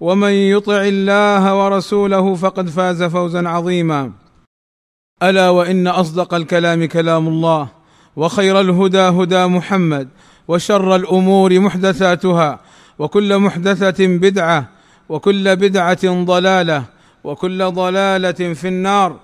ومن 0.00 0.32
يطع 0.32 0.82
الله 0.82 1.64
ورسوله 1.64 2.34
فقد 2.34 2.68
فاز 2.68 3.02
فوزا 3.02 3.48
عظيما. 3.48 4.12
ألا 5.22 5.50
وإن 5.50 5.86
أصدق 5.86 6.34
الكلام 6.34 6.84
كلام 6.84 7.28
الله 7.28 7.68
وخير 8.16 8.60
الهدى 8.60 8.98
هدى 8.98 9.46
محمد 9.46 10.08
وشر 10.48 10.96
الأمور 10.96 11.60
محدثاتها 11.60 12.60
وكل 12.98 13.38
محدثة 13.38 14.06
بدعة 14.06 14.68
وكل 15.08 15.56
بدعة 15.56 16.24
ضلالة 16.24 16.84
وكل 17.24 17.70
ضلالة 17.70 18.54
في 18.54 18.68
النار. 18.68 19.16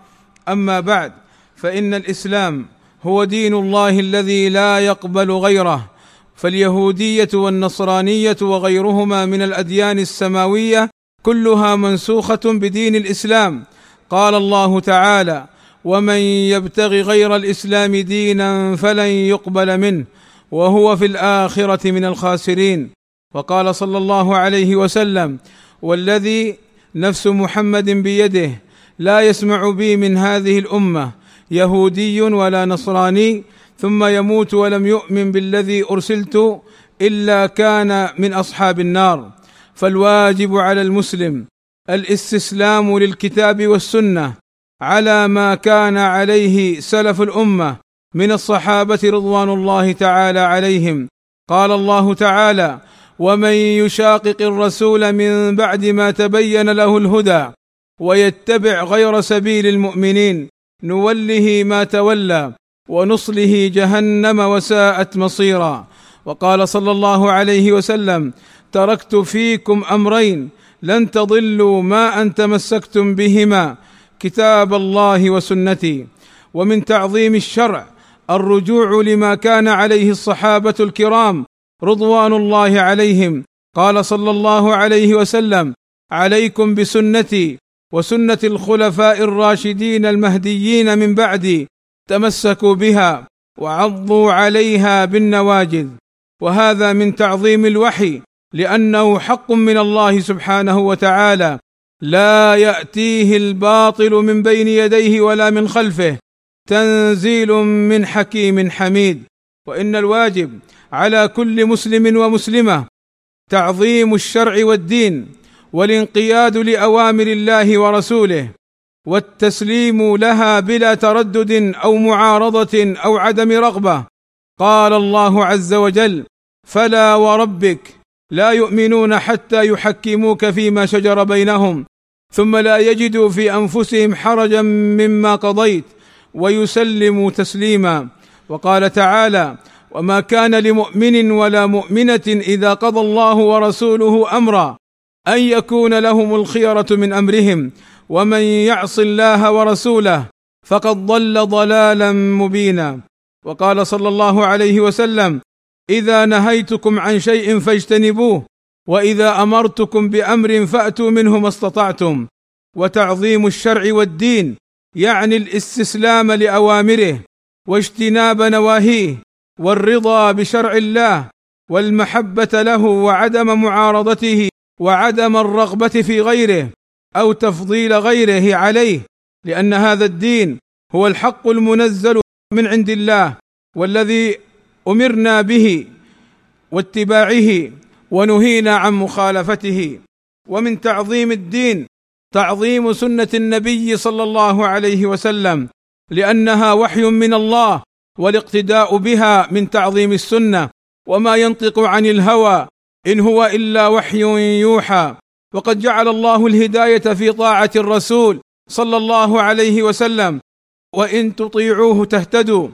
أما 0.49 0.81
بعد 0.81 1.13
فإن 1.57 1.95
الإسلام 1.95 2.67
هو 3.03 3.25
دين 3.25 3.55
الله 3.55 4.01
الذي 4.01 4.49
لا 4.49 4.79
يقبل 4.79 5.31
غيره 5.31 5.91
فاليهودية 6.37 7.29
والنصرانية 7.35 8.37
وغيرهما 8.43 9.27
من 9.27 9.43
الأديان 9.43 9.99
السماوية 9.99 10.91
كلها 11.23 11.77
منسوخة 11.77 12.41
بدين 12.45 12.97
الإسلام. 12.97 13.65
قال 14.11 14.35
الله 14.35 14.81
تعالى 14.81 15.47
ومن 15.85 16.19
يبتغ 16.55 16.89
غير 16.89 17.37
الإسلام 17.37 17.97
دينا 17.97 18.77
فلن 18.77 19.07
يقبل 19.07 19.79
منه 19.79 20.05
وهو 20.51 20.97
في 20.97 21.07
الآخرة 21.07 21.91
من 21.91 22.05
الخاسرين. 22.05 22.91
وقال 23.35 23.75
صلى 23.75 23.99
الله 23.99 24.37
عليه 24.37 24.77
وسلم 24.77 25.39
والذي 25.83 26.57
نفس 26.95 27.27
محمد 27.27 27.91
بيده 27.91 28.51
لا 28.99 29.21
يسمع 29.21 29.71
بي 29.71 29.97
من 29.97 30.17
هذه 30.17 30.59
الأمة 30.59 31.11
يهودي 31.51 32.23
ولا 32.23 32.65
نصراني 32.65 33.45
ثم 33.79 34.05
يموت 34.05 34.55
ولم 34.55 34.87
يؤمن 34.87 35.33
بالذي 35.33 35.85
أرسلت 35.91 36.61
إلا 37.03 37.47
كان 37.47 38.09
من 38.19 38.33
أصحاب 38.33 38.81
النار. 38.81 39.33
فالواجب 39.75 40.57
على 40.57 40.83
المسلم 40.83 41.45
الاستسلام 41.91 42.99
للكتاب 42.99 43.67
والسنة 43.67 44.35
على 44.83 45.29
ما 45.29 45.55
كان 45.55 45.97
عليه 45.97 46.81
سلف 46.81 47.23
الأمة 47.23 47.77
من 48.15 48.33
الصحابة 48.33 49.01
رضوان 49.05 49.49
الله 49.49 49.93
تعالى 49.93 50.41
عليهم. 50.41 51.09
قال 51.51 51.73
الله 51.73 52.15
تعالى 52.15 52.81
ومن 53.19 53.53
يشاقق 53.53 54.43
الرسول 54.43 55.13
من 55.13 55.57
بعد 55.57 55.85
ما 55.85 56.11
تبين 56.11 56.71
له 56.71 56.99
الهدى 56.99 57.47
ويتبع 58.01 58.85
غير 58.85 59.21
سبيل 59.21 59.67
المؤمنين 59.67 60.49
نوله 60.83 61.63
ما 61.65 61.85
تولى 61.85 62.53
ونصله 62.89 63.71
جهنم 63.75 64.39
وساءت 64.39 65.17
مصيرا. 65.17 65.87
وقال 66.25 66.69
صلى 66.69 66.91
الله 66.91 67.33
عليه 67.33 67.73
وسلم 67.73 68.33
تركت 68.73 69.17
فيكم 69.17 69.85
أمرين 69.85 70.49
لن 70.83 71.11
تضلوا 71.11 71.83
ما 71.83 72.23
أن 72.23 72.35
تمسكتم 72.35 73.15
بهما 73.15 73.77
كتاب 74.21 74.75
الله 74.75 75.31
وسنتي. 75.31 76.07
ومن 76.55 76.85
تعظيم 76.85 77.35
الشرع 77.35 77.87
الرجوع 78.31 79.03
لما 79.03 79.35
كان 79.35 79.69
عليه 79.69 80.11
الصحابة 80.11 80.75
الكرام 80.81 81.45
رضوان 81.83 82.33
الله 82.33 82.81
عليهم. 82.81 83.45
قال 83.77 84.05
صلى 84.05 84.31
الله 84.31 84.75
عليه 84.75 85.15
وسلم 85.15 85.75
عليكم 86.11 86.75
بسنتي 86.75 87.59
وسنة 87.93 88.39
الخلفاء 88.45 89.23
الراشدين 89.23 90.07
المهديين 90.07 90.99
من 90.99 91.15
بعدي 91.15 91.67
تمسكوا 92.09 92.75
بها 92.75 93.27
وعضوا 93.59 94.33
عليها 94.33 95.05
بالنواجذ. 95.05 95.89
وهذا 96.43 96.93
من 96.93 97.15
تعظيم 97.15 97.67
الوحي 97.67 98.23
لأنه 98.55 99.19
حق 99.19 99.53
من 99.53 99.79
الله 99.79 100.21
سبحانه 100.21 100.79
وتعالى 100.79 101.59
لا 102.03 102.57
يأتيه 102.57 103.37
الباطل 103.37 104.11
من 104.11 104.43
بين 104.43 104.69
يديه 104.69 105.21
ولا 105.21 105.51
من 105.51 105.69
خلفه. 105.69 106.19
تنزيل 106.69 107.53
من 107.91 108.07
حكيم 108.07 108.71
حميد. 108.71 109.25
وإن 109.69 109.97
الواجب 109.97 110.59
على 110.93 111.29
كل 111.29 111.67
مسلم 111.67 112.17
ومسلمة 112.17 112.87
تعظيم 113.51 114.15
الشرع 114.15 114.65
والدين 114.65 115.27
والانقياد 115.73 116.57
لأوامر 116.57 117.27
الله 117.27 117.79
ورسوله. 117.79 118.49
والتسليم 119.07 120.17
لها 120.17 120.61
بلا 120.61 120.95
تردد 120.95 121.75
أو 121.85 121.97
معارضة 121.97 122.95
أو 123.05 123.17
عدم 123.17 123.53
رغبة. 123.53 124.05
قال 124.61 124.93
الله 124.93 125.45
عز 125.45 125.75
وجل 125.75 126.25
فلا 126.67 127.15
وربك 127.15 127.81
لا 128.31 128.51
يؤمنون 128.51 129.19
حتى 129.19 129.67
يحكموك 129.67 130.51
فيما 130.51 130.87
شجر 130.87 131.25
بينهم 131.25 131.85
ثم 132.33 132.57
لا 132.57 132.79
يجدوا 132.79 133.29
في 133.29 133.55
أنفسهم 133.55 134.15
حرجا 134.15 134.63
مما 134.63 135.35
قضيت 135.37 135.85
ويسلموا 136.35 137.31
تسليما. 137.31 138.09
وقال 138.49 138.93
تعالى 138.93 139.57
وما 139.91 140.21
كان 140.21 140.55
لمؤمن 140.55 141.31
ولا 141.31 141.67
مؤمنة 141.67 142.23
إذا 142.27 142.75
قضى 142.75 143.01
الله 143.01 143.35
ورسوله 143.35 144.37
أمرا 144.37 144.77
أن 145.29 145.39
يكون 145.39 145.99
لهم 145.99 146.35
الخيرة 146.35 146.87
من 146.91 147.13
أمرهم 147.13 147.71
ومن 148.09 148.43
يعص 148.43 148.99
الله 148.99 149.53
ورسوله 149.53 150.27
فقد 150.67 151.07
ضل 151.07 151.47
ضلالا 151.47 152.13
مبينا 152.13 153.01
وقال 153.45 153.87
صلى 153.87 154.09
الله 154.09 154.47
عليه 154.47 154.81
وسلم 154.81 155.41
اذا 155.91 156.25
نهيتكم 156.25 156.99
عن 156.99 157.21
شيء 157.21 157.59
فاجتنبوه 157.59 158.47
واذا 158.89 159.43
امرتكم 159.43 160.09
بامر 160.09 160.67
فاتوا 160.67 161.11
منه 161.11 161.39
ما 161.39 161.49
استطعتم 161.49 162.27
وتعظيم 162.77 163.47
الشرع 163.47 163.93
والدين 163.95 164.57
يعني 164.97 165.37
الاستسلام 165.37 166.33
لأوامره 166.33 167.21
واجتناب 167.69 168.43
نواهيه 168.43 169.17
والرضا 169.61 170.33
بشرع 170.33 170.77
الله 170.77 171.31
والمحبة 171.71 172.63
له 172.63 172.85
وعدم 172.85 173.63
معارضته 173.63 174.49
وعدم 174.81 175.37
الرغبة 175.37 175.89
في 175.89 176.21
غيره 176.21 176.71
أو 177.17 177.33
تفضيل 177.33 177.93
غيره 177.93 178.57
عليه 178.57 179.01
لأن 179.47 179.75
هذا 179.75 180.05
الدين 180.05 180.59
هو 180.95 181.07
الحق 181.07 181.49
المنزل 181.49 182.21
من 182.53 182.67
عند 182.67 182.91
الله 182.91 183.37
والذي 183.77 184.39
أمرنا 184.89 185.41
به 185.41 185.87
واتباعه 186.73 187.71
ونهينا 188.11 188.77
عن 188.77 188.93
مخالفته. 188.93 190.01
ومن 190.49 190.81
تعظيم 190.81 191.33
الدين 191.33 191.87
تعظيم 192.35 192.93
سنة 192.93 193.29
النبي 193.35 193.97
صلى 193.97 194.23
الله 194.23 194.67
عليه 194.67 195.07
وسلم 195.07 195.69
لأنها 196.11 196.73
وحي 196.73 197.03
من 197.03 197.35
الله 197.35 197.83
والاقتداء 198.19 198.97
بها 198.97 199.49
من 199.53 199.71
تعظيم 199.71 200.13
السنة 200.13 200.71
وما 201.09 201.37
ينطق 201.37 201.79
عن 201.79 202.07
الهوى 202.07 202.69
إن 203.07 203.21
هو 203.21 203.47
إلا 203.47 203.89
وحي 203.89 204.21
يوحى. 204.61 205.17
وقد 205.55 205.79
جعل 205.81 206.09
الله 206.09 206.47
الهداية 206.47 206.99
في 206.99 207.33
طاعة 207.33 207.71
الرسول 207.77 208.41
صلى 208.69 208.97
الله 208.97 209.43
عليه 209.43 209.83
وسلم 209.83 210.41
وإن 210.95 211.37
تطيعوه 211.37 212.05
تهتدوا. 212.05 212.69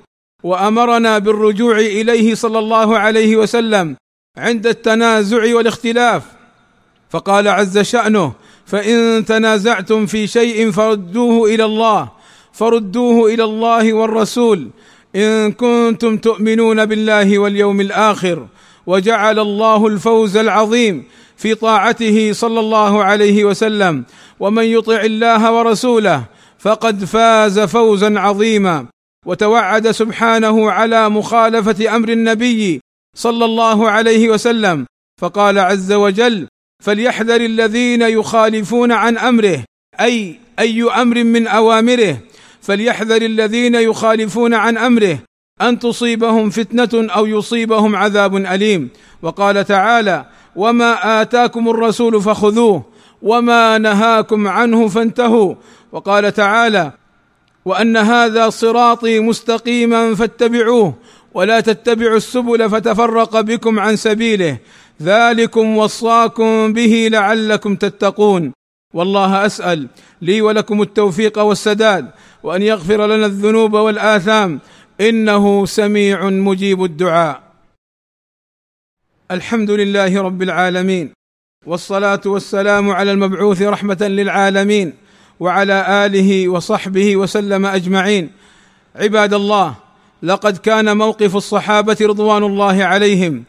وأمرنا 0.45 1.19
بالرجوع 1.19 1.79
إليه 1.79 2.35
صلى 2.35 2.59
الله 2.59 2.99
عليه 2.99 3.37
وسلم 3.37 3.97
عند 4.37 4.67
التنازع 4.67 5.55
والاختلاف. 5.55 6.23
فقال 7.11 7.49
عز 7.49 7.79
شأنه 7.79 8.33
فإن 8.67 9.25
تنازعتم 9.25 10.07
في 10.07 10.27
شيء 10.27 10.71
فردوه 10.71 11.55
إلى 11.55 11.65
الله 11.65 12.09
فردوه 12.53 13.35
إلى 13.35 13.45
الله 13.45 13.93
والرسول. 13.93 14.71
إن 15.17 15.53
كنتم 15.53 16.17
تؤمنون 16.17 16.87
بالله 16.87 17.39
واليوم 17.39 17.81
الآخر 17.81 18.47
وجعل 18.87 19.39
الله 19.39 19.87
الفوز 19.87 20.37
العظيم. 20.37 21.05
في 21.41 21.55
طاعته 21.55 22.33
صلى 22.33 22.61
الله 22.61 23.05
عليه 23.05 23.45
وسلم 23.45 24.05
ومن 24.41 24.65
يطع 24.65 25.01
الله 25.01 25.53
ورسوله 25.53 26.25
فقد 26.59 27.05
فاز 27.05 27.61
فوزا 27.61 28.21
عظيما. 28.21 28.87
وتوعد 29.27 29.91
سبحانه 29.91 30.71
على 30.71 31.09
مخالفة 31.09 31.97
أمر 31.97 32.09
النبي 32.09 32.81
صلى 33.17 33.45
الله 33.45 33.91
عليه 33.91 34.29
وسلم 34.29 34.87
فقال 35.21 35.59
عز 35.59 35.93
وجل 35.93 36.47
فليحذر 36.85 37.41
الذين 37.41 38.03
يخالفون 38.03 38.93
عن 38.93 39.19
أمره 39.19 39.65
أي 40.01 40.39
أي 40.59 40.83
أمر 40.83 41.25
من 41.25 41.47
أوامره 41.47 42.19
فليحذر 42.61 43.23
الذين 43.23 43.75
يخالفون 43.75 44.55
عن 44.55 44.79
أمره 44.79 45.19
أن 45.63 45.79
تصيبهم 45.79 46.51
فتنة 46.51 47.13
أو 47.15 47.27
يصيبهم 47.27 47.97
عذاب 47.97 48.37
أليم 48.37 48.89
وقال 49.23 49.65
تعالى 49.65 50.25
وما 50.57 51.23
اتاكم 51.23 51.69
الرسول 51.69 52.23
فخذوه 52.23 52.83
وما 53.23 53.79
نهاكم 53.79 54.49
عنه 54.49 54.89
فانتهوا 54.89 55.55
وقال 55.93 56.33
تعالى 56.33 56.93
وان 57.65 57.97
هذا 57.97 58.51
صراطي 58.51 59.21
مستقيما 59.21 60.15
فاتبعوه 60.15 60.95
ولا 61.35 61.61
تتبعوا 61.61 62.17
السبل 62.17 62.71
فتفرق 62.71 63.41
بكم 63.41 63.81
عن 63.81 63.97
سبيله 63.97 64.59
ذلكم 65.03 65.77
وصاكم 65.77 66.73
به 66.73 67.09
لعلكم 67.13 67.77
تتقون 67.77 68.53
والله 68.95 69.47
اسال 69.47 69.89
لي 70.23 70.43
ولكم 70.43 70.83
التوفيق 70.83 71.39
والسداد 71.39 72.11
وان 72.43 72.63
يغفر 72.63 73.07
لنا 73.07 73.27
الذنوب 73.27 73.75
والاثام 73.75 74.61
انه 75.01 75.67
سميع 75.67 76.25
مجيب 76.25 76.85
الدعاء 76.85 77.50
الحمد 79.31 79.71
لله 79.71 80.23
رب 80.23 80.43
العالمين 80.43 81.13
والصلاة 81.67 82.21
والسلام 82.27 82.91
على 82.91 83.13
المبعوث 83.13 83.63
رحمة 83.63 83.99
للعالمين 84.01 84.93
وعلى 85.41 86.07
آله 86.07 86.49
وصحبه 86.49 87.17
وسلم 87.17 87.67
أجمعين. 87.67 88.31
عباد 88.97 89.35
الله 89.35 89.75
لقد 90.23 90.57
كان 90.57 90.97
موقف 90.97 91.37
الصحابة 91.37 91.97
رضوان 92.01 92.43
الله 92.45 92.85
عليهم 92.85 93.45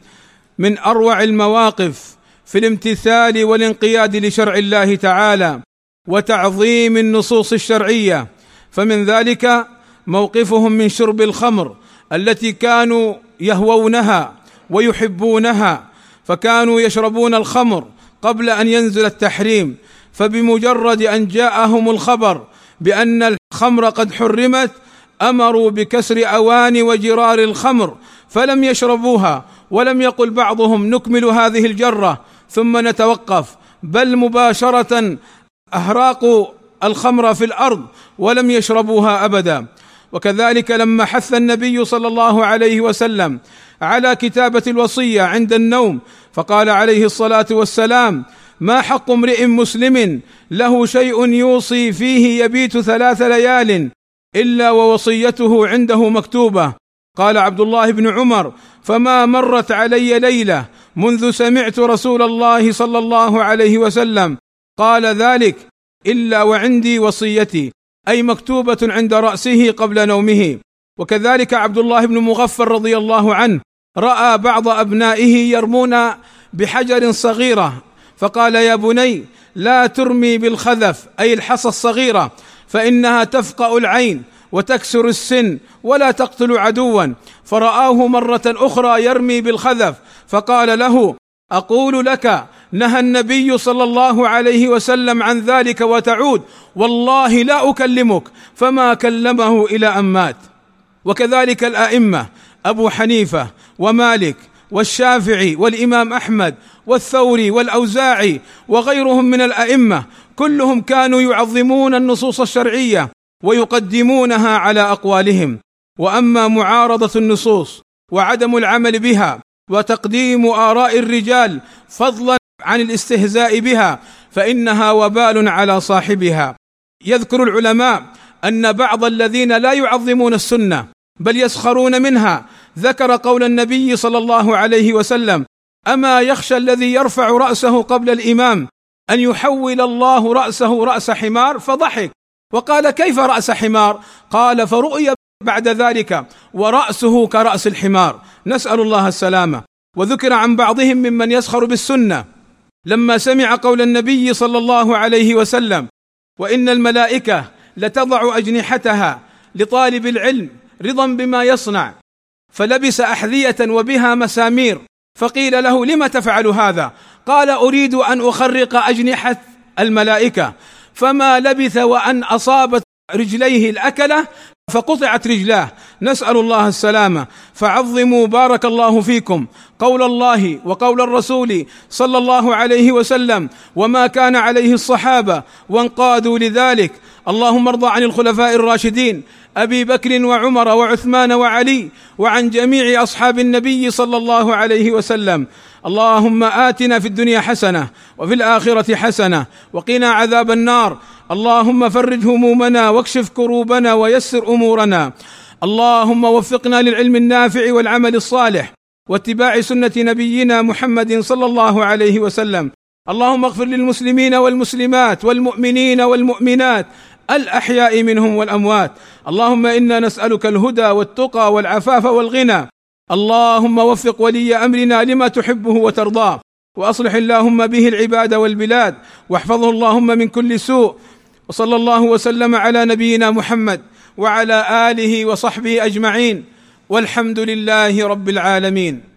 من 0.57 0.77
أروع 0.77 1.23
المواقف 1.23 2.15
في 2.45 2.57
الامتثال 2.57 3.43
والانقياد 3.43 4.15
لشرع 4.15 4.55
الله 4.55 4.95
تعالى 4.95 5.61
وتعظيم 6.07 6.97
النصوص 6.97 7.53
الشرعية 7.53 8.27
فمن 8.71 9.05
ذلك 9.05 9.67
موقفهم 10.07 10.71
من 10.71 10.89
شرب 10.89 11.21
الخمر 11.21 11.75
التي 12.13 12.51
كانوا 12.51 13.15
يهوونها. 13.39 14.40
ويحبونها 14.71 15.83
فكانوا 16.23 16.81
يشربون 16.81 17.35
الخمر 17.35 17.87
قبل 18.21 18.49
أن 18.49 18.67
ينزل 18.67 19.05
التحريم 19.05 19.77
فبمجرد 20.13 21.01
أن 21.01 21.27
جاءهم 21.27 21.89
الخبر 21.89 22.43
بأن 22.81 23.35
الخمر 23.53 23.89
قد 23.89 24.13
حرمت 24.13 24.71
أمروا 25.21 25.69
بكسر 25.71 26.27
أواني 26.27 26.81
وجرار 26.81 27.39
الخمر 27.39 27.95
فلم 28.29 28.63
يشربوها 28.63 29.45
ولم 29.71 30.01
يقل 30.01 30.29
بعضهم 30.29 30.95
نكمل 30.95 31.25
هذه 31.25 31.65
الجرة 31.65 32.21
ثم 32.49 32.87
نتوقف 32.87 33.55
بل 33.83 34.17
مباشرة 34.17 35.17
أهراقوا 35.73 36.47
الخمر 36.83 37.33
في 37.33 37.45
الأرض 37.45 37.85
ولم 38.19 38.51
يشربوها 38.51 39.25
أبدا. 39.25 39.65
وكذلك 40.13 40.71
لما 40.71 41.05
حث 41.05 41.33
النبي 41.33 41.85
صلى 41.85 42.07
الله 42.07 42.45
عليه 42.45 42.81
وسلم 42.81 43.39
على 43.81 44.15
كتابة 44.15 44.63
الوصية 44.67 45.21
عند 45.21 45.53
النوم 45.53 45.99
فقال 46.33 46.69
عليه 46.69 47.05
الصلاة 47.05 47.47
والسلام 47.51 48.25
ما 48.59 48.81
حق 48.81 49.11
امرئ 49.11 49.45
مسلم 49.45 50.21
له 50.51 50.85
شيء 50.85 51.27
يوصي 51.27 51.91
فيه 51.91 52.43
يبيت 52.43 52.79
ثلاث 52.79 53.21
ليال 53.21 53.91
إلا 54.35 54.71
ووصيته 54.71 55.67
عنده 55.67 56.09
مكتوبة؟ 56.09 56.73
قال 57.17 57.37
عبد 57.37 57.59
الله 57.59 57.91
بن 57.91 58.07
عمر 58.07 58.53
فما 58.83 59.25
مرت 59.25 59.71
علي 59.71 60.19
ليلة 60.19 60.65
منذ 60.95 61.31
سمعت 61.31 61.79
رسول 61.79 62.21
الله 62.21 62.71
صلى 62.71 62.97
الله 62.97 63.43
عليه 63.43 63.77
وسلم 63.77 64.37
قال 64.79 65.05
ذلك 65.05 65.55
إلا 66.07 66.43
وعندي 66.43 66.99
وصيتي. 66.99 67.71
أي 68.07 68.23
مكتوبة 68.23 68.77
عند 68.81 69.13
رأسه 69.13 69.71
قبل 69.71 70.07
نومه. 70.07 70.57
وكذلك 70.99 71.53
عبد 71.53 71.77
الله 71.77 72.05
بن 72.05 72.17
مغفر 72.17 72.67
رضي 72.67 72.97
الله 72.97 73.35
عنه 73.35 73.61
رأى 73.97 74.37
بعض 74.37 74.67
أبنائه 74.67 75.51
يرمون 75.51 75.95
بحجر 76.53 77.11
صغيرة 77.11 77.83
فقال 78.17 78.55
يا 78.55 78.75
بني 78.75 79.25
لا 79.55 79.87
ترمي 79.87 80.37
بالخذف 80.37 81.05
أي 81.19 81.33
الحصى 81.33 81.67
الصغيرة 81.67 82.31
فإنها 82.67 83.23
تفقأ 83.23 83.77
العين 83.77 84.23
وتكسر 84.51 85.07
السن 85.07 85.59
ولا 85.83 86.11
تقتل 86.11 86.57
عدوا. 86.57 87.05
فرآه 87.43 88.07
مرة 88.07 88.41
أخرى 88.45 89.03
يرمي 89.05 89.41
بالخذف 89.41 89.95
فقال 90.27 90.79
له 90.79 91.15
أقول 91.51 92.05
لك 92.05 92.45
نهى 92.71 92.99
النبي 92.99 93.57
صلى 93.57 93.83
الله 93.83 94.27
عليه 94.27 94.67
وسلم 94.67 95.23
عن 95.23 95.39
ذلك 95.39 95.81
وتعود 95.81 96.41
والله 96.75 97.43
لا 97.43 97.69
أكلمك 97.69 98.23
فما 98.55 98.93
كلمه 98.93 99.65
إلى 99.65 99.87
أن 99.87 100.05
مات. 100.05 100.35
وكذلك 101.05 101.63
الأئمة 101.63 102.25
أبو 102.65 102.89
حنيفة 102.89 103.47
ومالك 103.79 104.37
والشافعي 104.71 105.55
والإمام 105.55 106.13
أحمد 106.13 106.55
والثوري 106.87 107.51
والأوزاعي 107.51 108.41
وغيرهم 108.67 109.25
من 109.25 109.41
الأئمة 109.41 110.03
كلهم 110.35 110.81
كانوا 110.81 111.21
يعظمون 111.21 111.95
النصوص 111.95 112.41
الشرعية 112.41 113.09
ويقدمونها 113.43 114.57
على 114.57 114.81
أقوالهم. 114.81 115.59
وأما 115.99 116.47
معارضة 116.47 117.11
النصوص 117.15 117.81
وعدم 118.11 118.57
العمل 118.57 118.99
بها 118.99 119.39
وتقديم 119.69 120.45
آراء 120.45 120.99
الرجال 120.99 121.61
فضلا 121.89 122.37
عن 122.61 122.81
الاستهزاء 122.81 123.59
بها 123.59 123.99
فإنها 124.31 124.91
وبال 124.91 125.47
على 125.47 125.81
صاحبها. 125.81 126.55
يذكر 127.05 127.43
العلماء 127.43 128.03
أن 128.43 128.71
بعض 128.71 129.03
الذين 129.03 129.57
لا 129.57 129.73
يعظمون 129.73 130.33
السنة 130.33 130.87
بل 131.19 131.37
يسخرون 131.37 132.01
منها 132.01 132.45
ذكر 132.79 133.15
قول 133.15 133.43
النبي 133.43 133.95
صلى 133.95 134.17
الله 134.17 134.57
عليه 134.57 134.93
وسلم 134.93 135.45
أما 135.87 136.21
يخشى 136.21 136.57
الذي 136.57 136.93
يرفع 136.93 137.29
رأسه 137.29 137.81
قبل 137.81 138.09
الإمام 138.09 138.67
أن 139.09 139.19
يحول 139.19 139.81
الله 139.81 140.33
رأسه 140.33 140.85
رأس 140.85 141.11
حمار 141.11 141.59
فضحك. 141.59 142.11
وقال 142.53 142.89
كيف 142.89 143.19
رأس 143.19 143.51
حمار؟ 143.51 144.03
قال 144.29 144.67
فرؤي 144.67 145.13
بعد 145.43 145.67
ذلك 145.67 146.25
ورأسه 146.53 147.27
كرأس 147.27 147.67
الحمار. 147.67 148.21
نسأل 148.45 148.79
الله 148.79 149.07
السلامة. 149.07 149.63
وذكر 149.97 150.33
عن 150.33 150.55
بعضهم 150.55 150.97
ممن 150.97 151.31
يسخر 151.31 151.65
بالسنة. 151.65 152.25
لما 152.85 153.17
سمع 153.17 153.55
قول 153.55 153.81
النبي 153.81 154.33
صلى 154.33 154.57
الله 154.57 154.97
عليه 154.97 155.35
وسلم 155.35 155.87
وإن 156.39 156.69
الملائكة 156.69 157.51
لتضع 157.77 158.37
أجنحتها 158.37 159.21
لطالب 159.55 160.05
العلم 160.07 160.49
رضا 160.81 161.07
بما 161.07 161.43
يصنع 161.43 161.93
فلبس 162.53 163.01
أحذية 163.01 163.55
وبها 163.61 164.15
مسامير 164.15 164.81
فقيل 165.19 165.63
له 165.63 165.85
لم 165.85 166.07
تفعل 166.07 166.47
هذا؟ 166.47 166.93
قال 167.25 167.49
أريد 167.49 167.93
أن 167.93 168.21
أخرق 168.21 168.75
أجنحة 168.75 169.41
الملائكة 169.79 170.53
فما 170.93 171.39
لبث 171.39 171.77
وأن 171.77 172.23
أصابت 172.23 172.83
رجليه 173.15 173.69
الأكلة 173.69 174.27
فقطعت 174.71 175.27
رجلاه. 175.27 175.71
نسأل 176.01 176.37
الله 176.37 176.67
السلامة. 176.67 177.27
فعظموا 177.53 178.27
بارك 178.27 178.65
الله 178.65 179.01
فيكم. 179.01 179.45
قول 179.79 180.03
الله 180.03 180.59
وقول 180.65 181.01
الرسول 181.01 181.65
صلى 181.89 182.17
الله 182.17 182.55
عليه 182.55 182.91
وسلم 182.91 183.49
وما 183.75 184.07
كان 184.07 184.35
عليه 184.35 184.73
الصحابة 184.73 185.43
وانقادوا 185.69 186.39
لذلك. 186.39 186.91
اللهم 187.27 187.67
ارضى 187.67 187.87
عن 187.87 188.03
الخلفاء 188.03 188.55
الراشدين 188.55 189.23
أبي 189.57 189.83
بكر 189.83 190.25
وعمر 190.25 190.67
وعثمان 190.67 191.31
وعلي 191.31 191.89
وعن 192.17 192.49
جميع 192.49 193.03
أصحاب 193.03 193.39
النبي 193.39 193.91
صلى 193.91 194.17
الله 194.17 194.55
عليه 194.55 194.91
وسلم. 194.91 195.47
اللهم 195.85 196.43
آتنا 196.43 196.99
في 196.99 197.07
الدنيا 197.07 197.39
حسنة 197.39 197.87
وفي 198.17 198.33
الآخرة 198.33 198.95
حسنة 198.95 199.45
وقنا 199.73 200.09
عذاب 200.09 200.51
النار. 200.51 200.97
اللهم 201.31 201.89
فرج 201.89 202.25
همومنا 202.25 202.89
واكشف 202.89 203.29
كروبنا 203.29 203.93
ويسر 203.93 204.47
أمورنا. 204.47 205.11
اللهم 205.63 206.23
وفقنا 206.23 206.81
للعلم 206.81 207.15
النافع 207.15 207.73
والعمل 207.73 208.15
الصالح 208.15 208.73
واتباع 209.09 209.61
سنة 209.61 209.91
نبينا 209.97 210.61
محمد 210.61 211.19
صلى 211.19 211.45
الله 211.45 211.85
عليه 211.85 212.19
وسلم. 212.19 212.71
اللهم 213.09 213.45
اغفر 213.45 213.65
للمسلمين 213.65 214.33
والمسلمات 214.33 215.25
والمؤمنين 215.25 216.01
والمؤمنات 216.01 216.85
الأحياء 217.31 218.03
منهم 218.03 218.35
والأموات. 218.35 218.91
اللهم 219.27 219.65
إنا 219.65 219.99
نسألك 219.99 220.45
الهدى 220.45 220.87
والتقى 220.87 221.53
والعفاف 221.53 222.05
والغنى. 222.05 222.67
اللهم 223.11 223.77
وفق 223.77 224.21
ولي 224.21 224.55
أمرنا 224.55 225.03
لما 225.03 225.27
تحبه 225.27 225.71
وترضاه. 225.71 226.39
وأصلح 226.77 227.13
اللهم 227.13 227.67
به 227.67 227.87
العباد 227.87 228.33
والبلاد. 228.33 228.95
واحفظه 229.29 229.69
اللهم 229.69 230.07
من 230.07 230.27
كل 230.27 230.59
سوء. 230.59 230.95
وصلى 231.51 231.75
الله 231.75 232.01
وسلم 232.01 232.55
على 232.55 232.85
نبينا 232.85 233.31
محمد 233.31 233.81
وعلى 234.17 234.91
آله 234.91 235.25
وصحبه 235.25 235.85
أجمعين 235.85 236.45
والحمد 236.89 237.39
لله 237.39 238.07
رب 238.07 238.29
العالمين 238.29 239.10